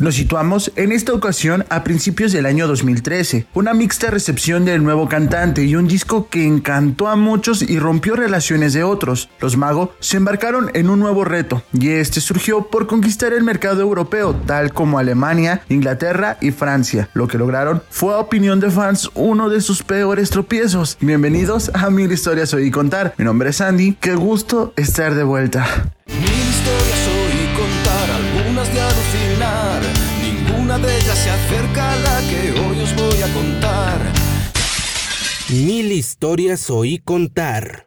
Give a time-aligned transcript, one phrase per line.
[0.00, 5.10] Nos situamos en esta ocasión a principios del año 2013, una mixta recepción del nuevo
[5.10, 9.28] cantante y un disco que encantó a muchos y rompió relaciones de otros.
[9.40, 13.82] Los Mago se embarcaron en un nuevo reto y este surgió por conquistar el mercado
[13.82, 17.10] europeo, tal como Alemania, Inglaterra y Francia.
[17.12, 20.96] Lo que lograron fue a opinión de fans uno de sus peores tropiezos.
[21.02, 23.12] Bienvenidos a Mil Historias Hoy Contar.
[23.18, 25.92] Mi nombre es Andy, qué gusto estar de vuelta.
[35.60, 37.86] Mil historias oí contar.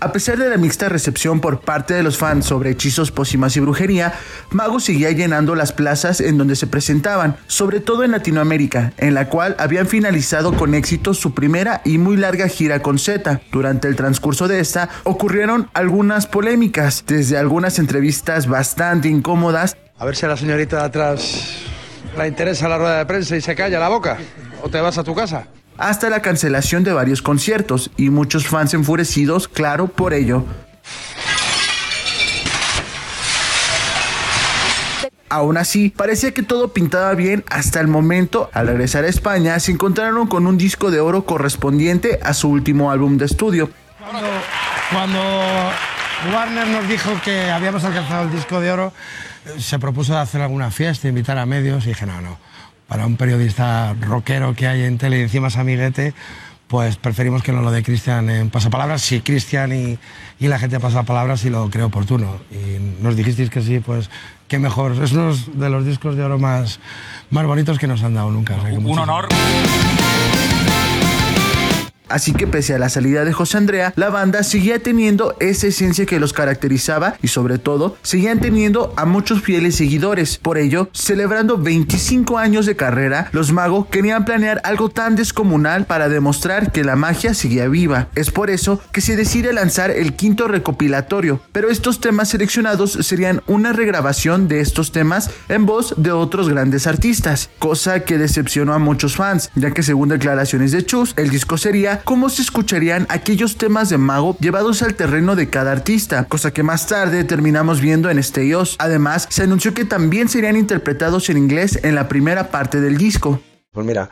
[0.00, 3.60] A pesar de la mixta recepción por parte de los fans sobre hechizos, pócimas y
[3.60, 4.14] brujería,
[4.50, 9.28] Mago seguía llenando las plazas en donde se presentaban, sobre todo en Latinoamérica, en la
[9.28, 13.40] cual habían finalizado con éxito su primera y muy larga gira con Z.
[13.52, 19.76] Durante el transcurso de esta ocurrieron algunas polémicas, desde algunas entrevistas bastante incómodas.
[19.96, 21.65] A ver si a la señorita de atrás
[22.16, 24.18] la interesa la rueda de prensa y se calla la boca.
[24.62, 25.46] O te vas a tu casa
[25.78, 30.44] hasta la cancelación de varios conciertos y muchos fans enfurecidos, claro, por ello.
[35.28, 38.48] Aún así, parecía que todo pintaba bien hasta el momento.
[38.52, 42.90] Al regresar a España, se encontraron con un disco de oro correspondiente a su último
[42.92, 43.70] álbum de estudio.
[43.98, 44.28] Cuando,
[44.92, 45.20] cuando
[46.32, 48.92] Warner nos dijo que habíamos alcanzado el disco de oro,
[49.58, 52.38] se propuso hacer alguna fiesta, invitar a medios y dije, no, no,
[52.88, 56.14] para un periodista rockero que hay en tele y encima es amiguete,
[56.68, 59.02] pues preferimos que no lo dé Cristian en pasapalabras.
[59.02, 59.98] Si Cristian y,
[60.40, 62.38] y, la gente pasa palabras, si lo creo oportuno.
[62.50, 64.10] Y nos dijisteis que sí, pues
[64.48, 65.00] qué mejor.
[65.02, 66.80] Es uno de los discos de oro más,
[67.30, 68.56] más bonitos que nos han dado nunca.
[68.56, 69.28] un honor.
[72.08, 76.06] Así que pese a la salida de José Andrea, la banda seguía teniendo esa esencia
[76.06, 80.38] que los caracterizaba y sobre todo seguían teniendo a muchos fieles seguidores.
[80.38, 86.08] Por ello, celebrando 25 años de carrera, los magos querían planear algo tan descomunal para
[86.08, 88.08] demostrar que la magia seguía viva.
[88.14, 93.42] Es por eso que se decide lanzar el quinto recopilatorio, pero estos temas seleccionados serían
[93.46, 98.78] una regrabación de estos temas en voz de otros grandes artistas, cosa que decepcionó a
[98.78, 103.56] muchos fans, ya que según declaraciones de Chus, el disco sería cómo se escucharían aquellos
[103.56, 108.10] temas de Mago llevados al terreno de cada artista, cosa que más tarde terminamos viendo
[108.10, 108.76] en Esteos.
[108.78, 113.40] Además, se anunció que también serían interpretados en inglés en la primera parte del disco.
[113.72, 114.08] Pues mira,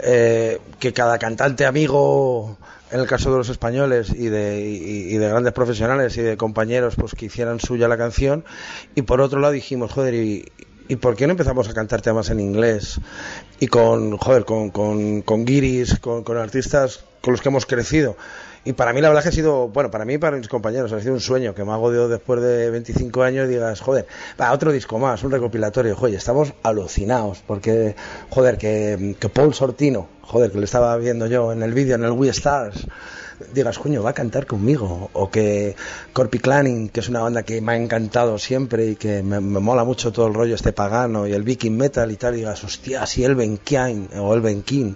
[0.00, 2.58] eh, que cada cantante amigo
[2.90, 7.14] en el caso de los españoles y de, de, grandes profesionales y de compañeros pues
[7.14, 8.44] que hicieran suya la canción
[8.94, 10.44] y por otro lado dijimos joder y,
[10.86, 13.00] ¿Y por qué no empezamos a cantar temas en inglés?
[13.58, 18.16] Y con, joder, con, con, con guiris, con, con, artistas con los que hemos crecido.
[18.66, 20.92] Y para mí la verdad que ha sido, bueno, para mí y para mis compañeros,
[20.92, 24.06] ha sido un sueño que me hago de después de 25 años y digas, joder,
[24.40, 25.96] va, otro disco más, un recopilatorio.
[25.96, 27.96] Joder, estamos alucinados porque,
[28.28, 32.04] joder, que, que Paul Sortino, joder, que le estaba viendo yo en el vídeo, en
[32.04, 32.86] el We Stars,
[33.52, 35.10] digas, coño, va a cantar conmigo.
[35.12, 35.76] O que
[36.12, 39.84] Corpi Clanning, que es una banda que me ha encantado siempre y que me, mola
[39.84, 43.06] mucho todo el rollo este pagano y el viking metal y tal, y digas, hostia,
[43.06, 44.94] si el Ben King o el Ben King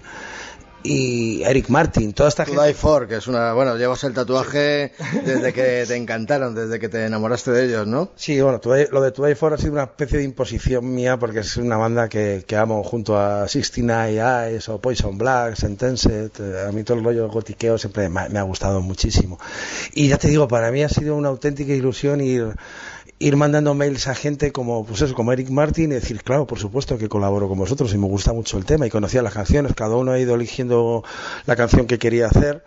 [0.83, 2.73] y Eric Martin, toda esta gente.
[2.73, 4.93] For, que es una, bueno, llevas el tatuaje
[5.25, 8.11] desde que te encantaron, desde que te enamoraste de ellos, ¿no?
[8.15, 11.57] Sí, bueno, lo de Today For ha sido una especie de imposición mía porque es
[11.57, 16.71] una banda que, que amo junto a 69 Eyes o Poison Black, Sentenced, eh, a
[16.71, 19.39] mí todo el rollo gotiqueo siempre me, me ha gustado muchísimo.
[19.93, 22.55] Y ya te digo, para mí ha sido una auténtica ilusión ir
[23.19, 26.57] ir mandando mails a gente como, pues eso, como Eric Martin y decir, claro, por
[26.57, 29.73] supuesto que colaboro con vosotros y me gusta mucho el tema y conocía las canciones,
[29.75, 31.03] cada uno ha ido eligiendo
[31.45, 32.63] la canción que quería hacer.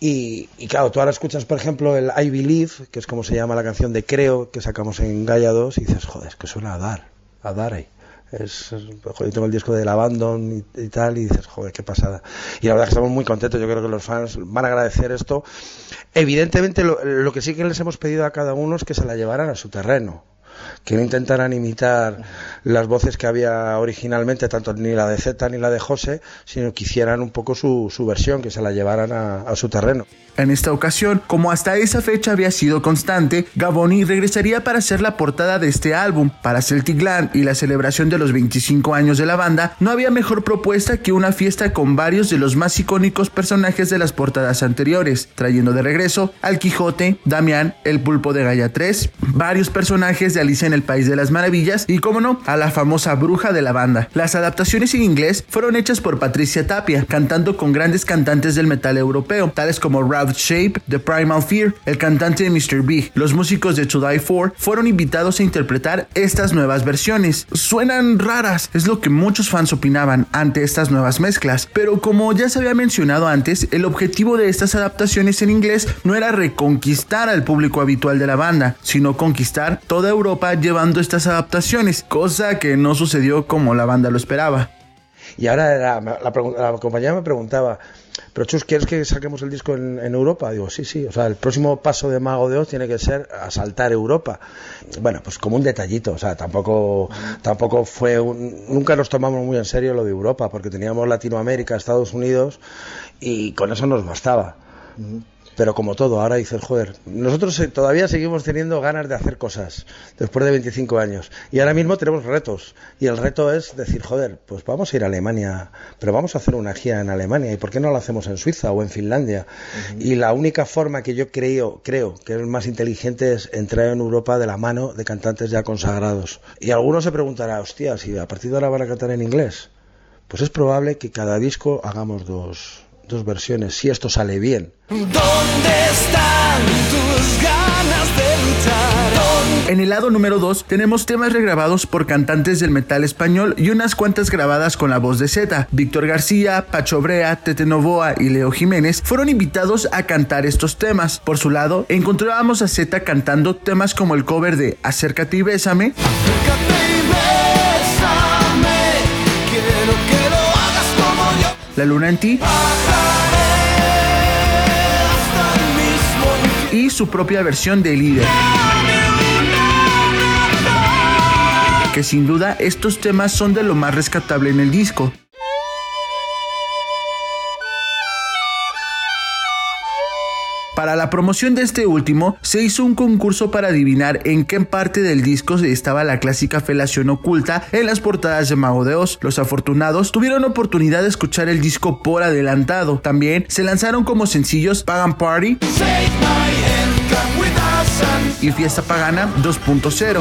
[0.00, 3.34] Y, y, claro, tú ahora escuchas, por ejemplo, el I Believe, que es como se
[3.34, 6.46] llama la canción de Creo, que sacamos en Gaia 2, y dices, joder, es que
[6.46, 7.08] suena a dar,
[7.42, 7.88] a dar ahí.
[8.30, 12.22] Es, joder, tengo el disco del Abandon y, y, tal, y dices, joder, qué pasada.
[12.60, 15.12] Y la verdad que estamos muy contentos, yo creo que los fans van a agradecer
[15.12, 15.44] esto.
[16.14, 19.04] Evidentemente, lo, lo que sí que les hemos pedido a cada uno es que se
[19.04, 20.24] la llevaran a su terreno
[20.84, 22.22] que no intentaran imitar
[22.64, 26.72] las voces que había originalmente, tanto ni la de Z ni la de José, sino
[26.72, 30.06] que hicieran un poco su, su versión, que se la llevaran a, su terreno.
[30.36, 35.16] En esta ocasión, como hasta esa fecha había sido constante, Gaboni regresaría para hacer la
[35.16, 36.30] portada de este álbum.
[36.42, 40.10] Para Celtic Land y la celebración de los 25 años de la banda, no había
[40.10, 44.62] mejor propuesta que una fiesta con varios de los más icónicos personajes de las portadas
[44.62, 50.40] anteriores, trayendo de regreso al Quijote, Damián, el pulpo de Gaia 3, varios personajes de
[50.48, 53.72] En el País de las Maravillas y, como no, a la famosa bruja de la
[53.72, 54.08] banda.
[54.14, 58.96] Las adaptaciones en inglés fueron hechas por Patricia Tapia, cantando con grandes cantantes del metal
[58.96, 62.80] europeo, tales como Ralph Shape, The Primal Fear, el cantante de Mr.
[62.82, 63.12] Big.
[63.14, 67.46] Los músicos de To Die For fueron invitados a interpretar estas nuevas versiones.
[67.52, 72.48] Suenan raras, es lo que muchos fans opinaban ante estas nuevas mezclas, pero como ya
[72.48, 77.44] se había mencionado antes, el objetivo de estas adaptaciones en inglés no era reconquistar al
[77.44, 82.94] público habitual de la banda, sino conquistar toda Europa llevando estas adaptaciones, cosa que no
[82.94, 84.70] sucedió como la banda lo esperaba.
[85.36, 87.78] Y ahora la, la, compañía me preguntaba,
[88.32, 90.50] pero Chus, ¿quieres que saquemos el disco en, Europa?
[90.50, 93.28] Digo, sí, sí, o sea, el próximo paso de Mago de Oz tiene que ser
[93.40, 94.40] asaltar Europa.
[95.00, 97.10] Bueno, pues como un detallito, o sea, tampoco,
[97.42, 101.76] tampoco fue un, nunca nos tomamos muy en serio lo de Europa, porque teníamos Latinoamérica,
[101.76, 102.58] Estados Unidos,
[103.20, 104.56] y con eso nos bastaba.
[105.58, 110.44] Pero como todo, ahora dices, joder, nosotros todavía seguimos teniendo ganas de hacer cosas después
[110.44, 111.32] de 25 años.
[111.50, 112.76] Y ahora mismo tenemos retos.
[113.00, 116.38] Y el reto es decir, joder, pues vamos a ir a Alemania, pero vamos a
[116.38, 117.52] hacer una gira en Alemania.
[117.52, 119.48] ¿Y por qué no lo hacemos en Suiza o en Finlandia?
[119.98, 123.98] Y la única forma que yo creo, creo que es más inteligente es entrar en
[123.98, 126.40] Europa de la mano de cantantes ya consagrados.
[126.60, 129.70] Y alguno se preguntará, hostia, si a partir de ahora van a cantar en inglés.
[130.28, 134.72] Pues es probable que cada disco hagamos dos, dos versiones, si esto sale bien.
[134.88, 138.98] ¿Dónde están tus ganas de luchar?
[139.68, 143.94] En el lado número 2 tenemos temas regrabados por cantantes del metal español y unas
[143.94, 145.68] cuantas grabadas con la voz de Z.
[145.72, 151.20] Víctor García, Pacho Brea, Tete Novoa y Leo Jiménez fueron invitados a cantar estos temas.
[151.20, 155.92] Por su lado, encontrábamos a Z cantando temas como el cover de Acércate y Bésame.
[161.78, 162.40] La luna en ti.
[166.72, 168.26] Y su propia versión de líder.
[171.94, 175.12] Que sin duda estos temas son de lo más rescatable en el disco.
[180.78, 185.02] Para la promoción de este último, se hizo un concurso para adivinar en qué parte
[185.02, 189.18] del disco estaba la clásica felación oculta en las portadas de Mago de Oz.
[189.20, 193.00] Los afortunados tuvieron oportunidad de escuchar el disco por adelantado.
[193.00, 195.58] También se lanzaron como sencillos Pagan Party
[198.40, 200.20] y Fiesta Pagana 2.0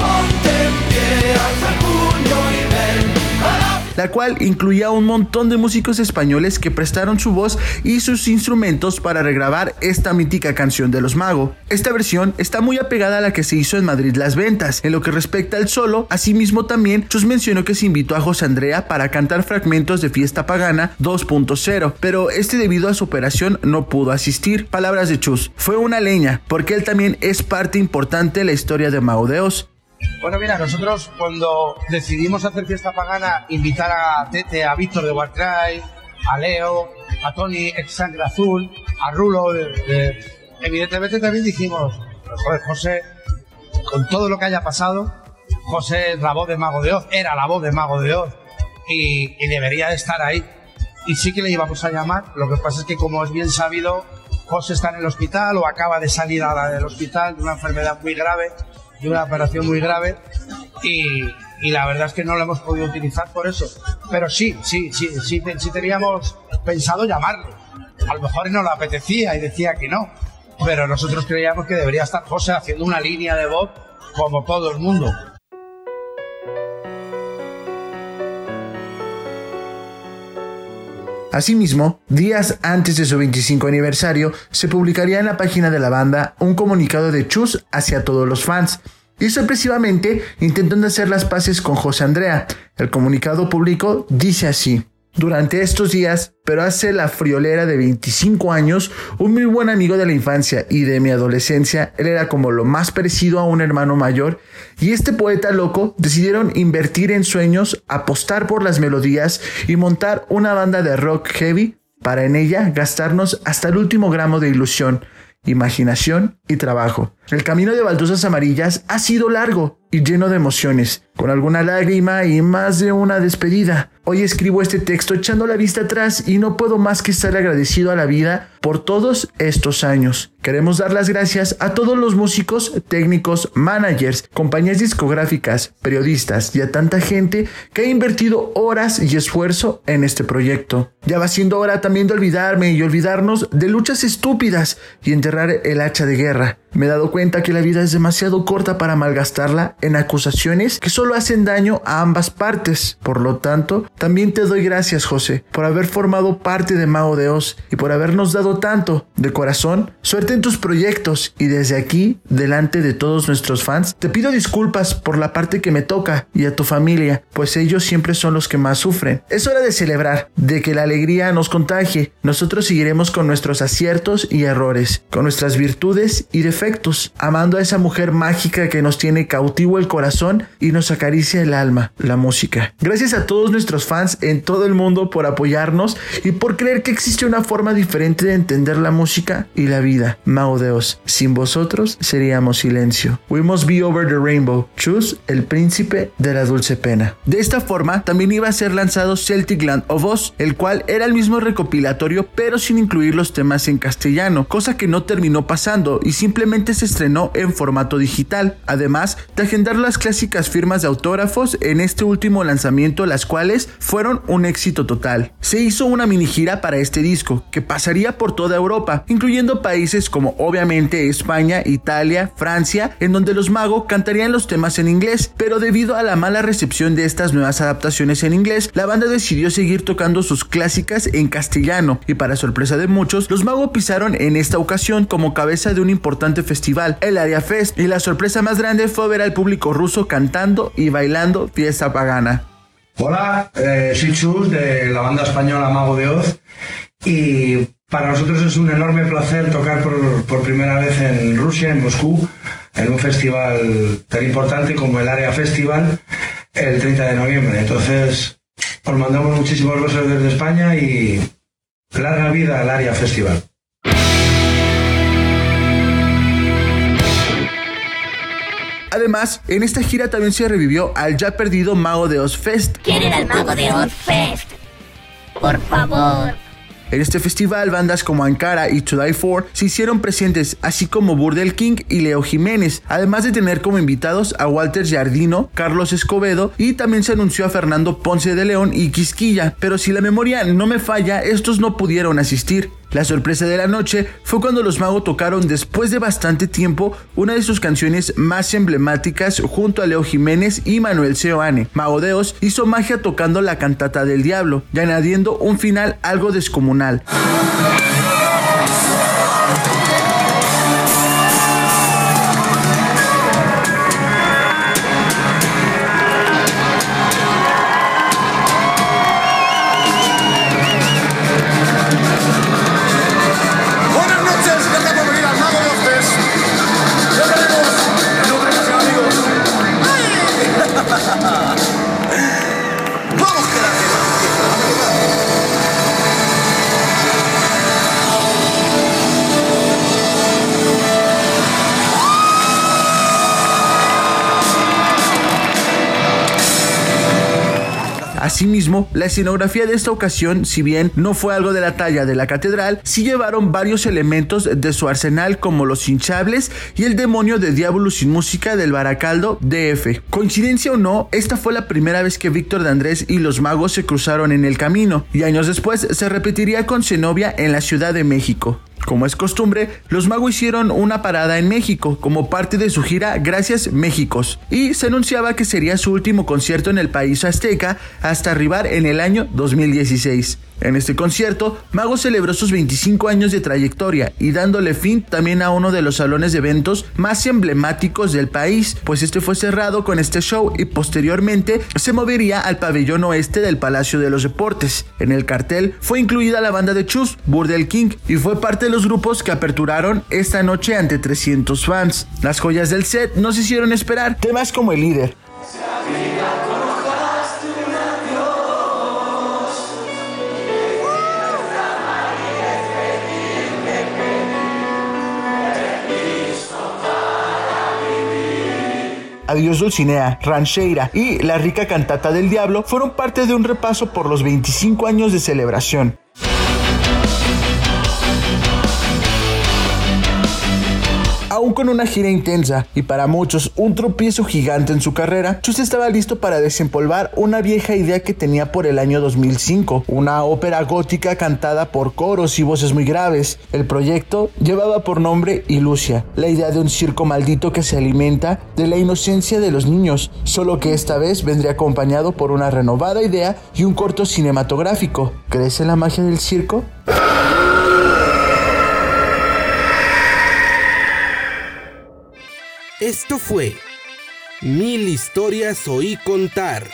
[3.97, 9.01] la cual incluía un montón de músicos españoles que prestaron su voz y sus instrumentos
[9.01, 11.55] para regrabar esta mítica canción de los Mago.
[11.69, 14.81] Esta versión está muy apegada a la que se hizo en Madrid Las Ventas.
[14.83, 18.45] En lo que respecta al solo, asimismo también Chus mencionó que se invitó a José
[18.45, 23.89] Andrea para cantar fragmentos de Fiesta Pagana 2.0, pero este debido a su operación no
[23.89, 24.67] pudo asistir.
[24.67, 28.91] Palabras de Chus, fue una leña, porque él también es parte importante de la historia
[28.91, 29.69] de Mago de Oz.
[30.21, 35.81] Bueno, mira, nosotros cuando decidimos hacer fiesta pagana, invitar a Tete, a Víctor de Warcry,
[36.29, 36.89] a Leo,
[37.23, 38.69] a Tony, ex Sangre Azul,
[39.01, 39.53] a Rulo,
[40.61, 41.99] evidentemente también dijimos,
[42.45, 43.01] joder, José,
[43.91, 45.13] con todo lo que haya pasado,
[45.65, 48.33] José es la voz de Mago de Oz, era la voz de Mago de Oz,
[48.89, 50.43] y, y debería de estar ahí.
[51.07, 53.49] Y sí que le íbamos a llamar, lo que pasa es que como es bien
[53.49, 54.03] sabido,
[54.47, 58.13] José está en el hospital o acaba de salir del hospital de una enfermedad muy
[58.13, 58.51] grave
[58.99, 60.17] de una operación muy grave
[60.83, 61.23] y,
[61.61, 63.65] y, la verdad es que no lo hemos podido utilizar por eso.
[64.09, 66.35] Pero sí, sí, sí, sí, sí teníamos
[66.65, 67.49] pensado llamarlo.
[68.07, 70.09] A lo mejor no le apetecía y decía que no,
[70.63, 73.69] pero nosotros creíamos que debería estar José haciendo una línea de voz
[74.15, 75.11] como todo el mundo.
[81.37, 86.33] Asimismo, días antes de su 25 aniversario, se publicaría en la página de la banda
[86.39, 88.79] un comunicado de Chus hacia todos los fans,
[89.19, 92.47] y sorpresivamente intentando hacer las paces con José Andrea.
[92.75, 94.83] El comunicado público dice así.
[95.17, 100.05] Durante estos días, pero hace la friolera de 25 años, un muy buen amigo de
[100.05, 103.95] la infancia y de mi adolescencia, él era como lo más parecido a un hermano
[103.95, 104.39] mayor,
[104.79, 110.53] y este poeta loco decidieron invertir en sueños, apostar por las melodías y montar una
[110.53, 115.03] banda de rock heavy para en ella gastarnos hasta el último gramo de ilusión,
[115.45, 117.15] imaginación y trabajo.
[117.31, 122.23] El camino de baldosas amarillas ha sido largo y lleno de emociones, con alguna lágrima
[122.25, 123.89] y más de una despedida.
[124.03, 127.91] Hoy escribo este texto echando la vista atrás y no puedo más que estar agradecido
[127.91, 130.33] a la vida por todos estos años.
[130.41, 136.71] Queremos dar las gracias a todos los músicos, técnicos, managers, compañías discográficas, periodistas y a
[136.71, 140.93] tanta gente que ha invertido horas y esfuerzo en este proyecto.
[141.05, 145.81] Ya va siendo hora también de olvidarme y olvidarnos de luchas estúpidas y enterrar el
[145.81, 146.59] hacha de guerra.
[146.71, 150.89] Me he dado cuenta que la vida es demasiado corta para malgastarla en acusaciones que
[150.89, 152.97] solo hacen daño a ambas partes.
[153.01, 157.29] Por lo tanto, también te doy gracias, José, por haber formado parte de Mago de
[157.29, 159.07] Oz y por habernos dado tanto.
[159.15, 164.09] De corazón, suerte en tus proyectos y desde aquí, delante de todos nuestros fans, te
[164.09, 168.13] pido disculpas por la parte que me toca y a tu familia, pues ellos siempre
[168.13, 169.23] son los que más sufren.
[169.29, 172.11] Es hora de celebrar, de que la alegría nos contagie.
[172.23, 177.77] Nosotros seguiremos con nuestros aciertos y errores, con nuestras virtudes y defectos amando a esa
[177.77, 179.27] mujer mágica que nos tiene
[179.77, 182.73] el corazón y nos acaricia el alma, la música.
[182.79, 186.91] Gracias a todos nuestros fans en todo el mundo por apoyarnos y por creer que
[186.91, 190.17] existe una forma diferente de entender la música y la vida.
[190.25, 193.19] Mao Deus, sin vosotros seríamos silencio.
[193.29, 194.69] We must be over the rainbow.
[194.77, 197.15] Choose el príncipe de la dulce pena.
[197.25, 201.05] De esta forma, también iba a ser lanzado Celtic Land of Oz, el cual era
[201.05, 205.99] el mismo recopilatorio pero sin incluir los temas en castellano, cosa que no terminó pasando
[206.03, 211.57] y simplemente se estrenó en formato digital, además de agendar las clásicas firmas de autógrafos
[211.61, 215.31] en este último lanzamiento, las cuales fueron un éxito total.
[215.41, 220.11] Se hizo una mini gira para este disco, que pasaría por toda Europa, incluyendo países
[220.11, 225.57] como obviamente España, Italia, Francia, en donde los magos cantarían los temas en inglés, pero
[225.57, 229.83] debido a la mala recepción de estas nuevas adaptaciones en inglés, la banda decidió seguir
[229.83, 234.59] tocando sus clásicas en castellano, y para sorpresa de muchos, los magos pisaron en esta
[234.59, 238.87] ocasión como cabeza de un importante festival, el Aria Fest, y la sorpresa más grande
[238.87, 242.43] fue ver al público ruso cantando y bailando fiesta pagana.
[242.97, 246.39] Hola, eh, soy Chus de la banda española Mago de Oz
[247.05, 247.57] y
[247.89, 252.27] para nosotros es un enorme placer tocar por, por primera vez en Rusia, en Moscú,
[252.75, 255.99] en un festival tan importante como el Area Festival
[256.53, 257.59] el 30 de noviembre.
[257.59, 258.39] Entonces,
[258.83, 261.21] os mandamos muchísimos besos desde España y
[261.91, 263.43] larga vida al Area Festival.
[268.91, 272.77] Además, en esta gira también se revivió al ya perdido Mago de Oz Fest.
[272.83, 274.51] ¿Quién era el Mago de Oz Fest?
[275.39, 276.33] Por favor.
[276.89, 281.17] En este festival, bandas como Ankara y To Die For se hicieron presentes, así como
[281.17, 286.53] Burdel King y Leo Jiménez, además de tener como invitados a Walter Jardino, Carlos Escobedo
[286.57, 290.45] y también se anunció a Fernando Ponce de León y Quisquilla, pero si la memoria
[290.45, 292.71] no me falla, estos no pudieron asistir.
[292.91, 297.33] La sorpresa de la noche fue cuando los magos tocaron después de bastante tiempo una
[297.33, 301.67] de sus canciones más emblemáticas junto a Leo Jiménez y Manuel Seoane.
[301.73, 307.03] Mago Deos hizo magia tocando la cantata del diablo y añadiendo un final algo descomunal.
[333.19, 333.66] Vamos, que
[348.27, 352.13] Asimismo, la escenografía de esta ocasión, si bien no fue algo de la talla de
[352.13, 357.39] la catedral, sí llevaron varios elementos de su arsenal como los hinchables y el demonio
[357.39, 360.01] de Diablo sin música del Baracaldo DF.
[360.09, 363.71] Coincidencia o no, esta fue la primera vez que Víctor de Andrés y los magos
[363.71, 367.93] se cruzaron en el camino, y años después se repetiría con Zenobia en la Ciudad
[367.93, 368.59] de México.
[368.87, 373.17] Como es costumbre, los magos hicieron una parada en México como parte de su gira
[373.17, 378.31] Gracias Méxicos y se anunciaba que sería su último concierto en el país azteca hasta
[378.31, 380.37] arribar en el año 2016.
[380.61, 385.51] En este concierto, Mago celebró sus 25 años de trayectoria y dándole fin también a
[385.51, 389.99] uno de los salones de eventos más emblemáticos del país, pues este fue cerrado con
[389.99, 394.85] este show y posteriormente se movería al pabellón oeste del Palacio de los Deportes.
[394.99, 398.71] En el cartel fue incluida la banda de Chus, Burdel King, y fue parte de
[398.71, 402.07] los grupos que aperturaron esta noche ante 300 fans.
[402.21, 405.15] Las joyas del set no se hicieron esperar, temas como el líder.
[419.27, 424.07] Adiós Dulcinea, Rancheira y La rica cantata del diablo fueron parte de un repaso por
[424.07, 425.99] los 25 años de celebración.
[431.37, 435.59] Aún con una gira intensa y para muchos un tropiezo gigante en su carrera, Chus
[435.59, 440.63] estaba listo para desempolvar una vieja idea que tenía por el año 2005, una ópera
[440.63, 443.37] gótica cantada por coros y voces muy graves.
[443.51, 448.39] El proyecto llevaba por nombre Ilusia, la idea de un circo maldito que se alimenta
[448.55, 453.03] de la inocencia de los niños, solo que esta vez vendría acompañado por una renovada
[453.03, 455.13] idea y un corto cinematográfico.
[455.29, 456.63] ¿Crees en la magia del circo?
[462.87, 463.53] Esto fue
[464.39, 466.65] Mil historias oí contar.